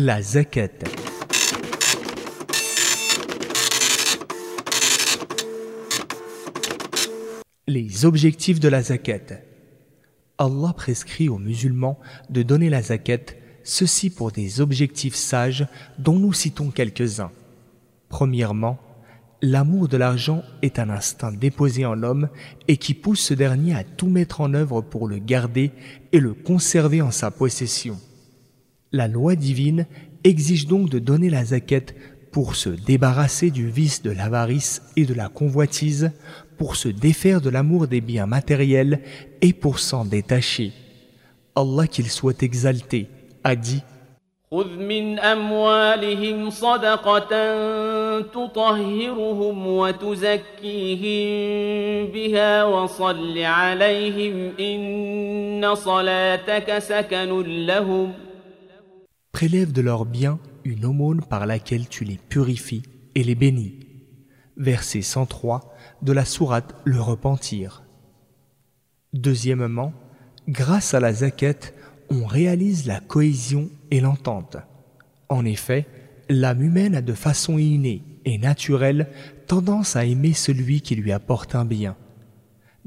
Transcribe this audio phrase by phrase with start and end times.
[0.00, 0.68] La zakat.
[7.66, 9.42] Les objectifs de la zakat.
[10.38, 11.98] Allah prescrit aux musulmans
[12.30, 13.34] de donner la zakat,
[13.64, 15.66] ceci pour des objectifs sages
[15.98, 17.32] dont nous citons quelques-uns.
[18.08, 18.78] Premièrement,
[19.42, 22.28] l'amour de l'argent est un instinct déposé en l'homme
[22.68, 25.72] et qui pousse ce dernier à tout mettre en œuvre pour le garder
[26.12, 27.98] et le conserver en sa possession.
[28.92, 29.86] La loi divine
[30.24, 31.94] exige donc de donner la zaquette
[32.32, 36.12] pour se débarrasser du vice de l'avarice et de la convoitise,
[36.56, 39.00] pour se défaire de l'amour des biens matériels
[39.42, 40.72] et pour s'en détacher.
[41.54, 43.08] Allah qu'il soit exalté
[43.44, 43.82] a dit
[59.38, 62.82] Prélève de leurs biens une aumône par laquelle tu les purifies
[63.14, 63.78] et les bénis.
[64.56, 67.84] Verset 103 de la sourate Le Repentir.
[69.12, 69.92] Deuxièmement,
[70.48, 71.76] grâce à la zaquette,
[72.10, 74.56] on réalise la cohésion et l'entente.
[75.28, 75.86] En effet,
[76.28, 79.06] l'âme humaine a de façon innée et naturelle
[79.46, 81.96] tendance à aimer celui qui lui apporte un bien.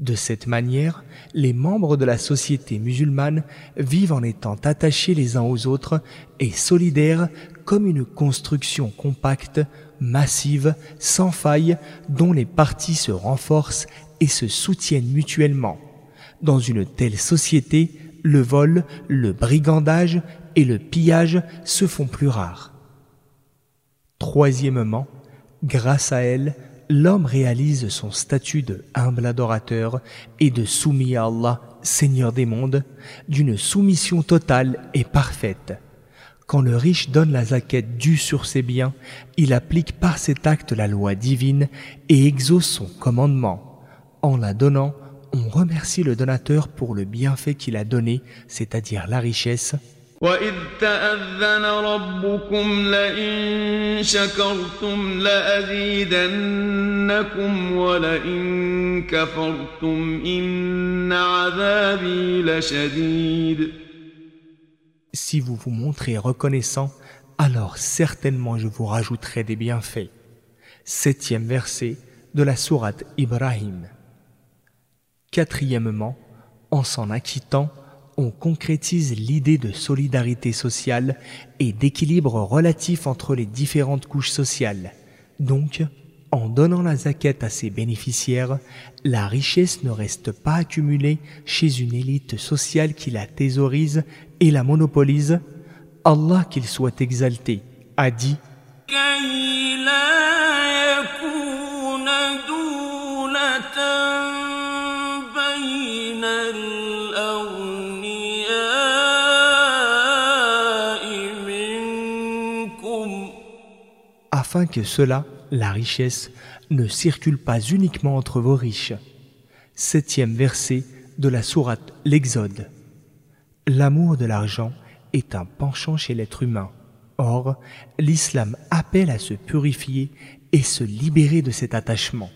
[0.02, 3.44] De cette manière, les membres de la société musulmane
[3.76, 6.02] vivent en étant attachés les uns aux autres
[6.40, 7.28] et solidaires
[7.64, 9.60] comme une construction compacte,
[10.00, 11.78] massive, sans faille,
[12.08, 13.86] dont les parties se renforcent
[14.18, 15.78] et se soutiennent mutuellement.
[16.42, 17.92] Dans une telle société,
[18.24, 20.20] le vol, le brigandage
[20.56, 22.74] et le pillage se font plus rares.
[24.18, 25.06] Troisièmement,
[25.62, 26.56] grâce à elle,
[26.92, 30.00] l'homme réalise son statut de humble adorateur
[30.40, 32.84] et de soumis à Allah, Seigneur des mondes,
[33.28, 35.78] d'une soumission totale et parfaite.
[36.46, 38.92] Quand le riche donne la zaquette due sur ses biens,
[39.36, 41.68] il applique par cet acte la loi divine
[42.08, 43.80] et exauce son commandement.
[44.20, 44.94] En la donnant,
[45.32, 49.74] on remercie le donateur pour le bienfait qu'il a donné, c'est-à-dire la richesse,
[50.21, 56.51] وإذ تأذن ربكم لئن شكرتم لأزيدنكم
[57.71, 63.71] ولئن كفرتم إن عذابي لشديد
[65.13, 66.91] Si vous vous montrez reconnaissant,
[67.37, 70.09] alors certainement je vous rajouterai des bienfaits.
[70.83, 71.97] Septième verset
[72.35, 73.87] de la sourate Ibrahim.
[75.31, 76.15] Quatrièmement,
[76.71, 77.71] en s'en acquittant,
[78.16, 81.16] on concrétise l'idée de solidarité sociale
[81.58, 84.92] et d'équilibre relatif entre les différentes couches sociales.
[85.40, 85.82] Donc,
[86.30, 88.58] en donnant la zaquette à ses bénéficiaires,
[89.04, 94.04] la richesse ne reste pas accumulée chez une élite sociale qui la thésaurise
[94.40, 95.40] et la monopolise.
[96.04, 97.60] Allah qu'il soit exalté
[97.96, 98.36] a dit
[114.32, 116.32] afin que cela, la richesse,
[116.70, 118.94] ne circule pas uniquement entre vos riches.
[119.74, 120.84] Septième verset
[121.18, 122.68] de la sourate L'Exode.
[123.68, 124.72] L'amour de l'argent
[125.12, 126.70] est un penchant chez l'être humain.
[127.18, 127.60] Or,
[127.98, 130.10] l'islam appelle à se purifier
[130.52, 132.30] et se libérer de cet attachement.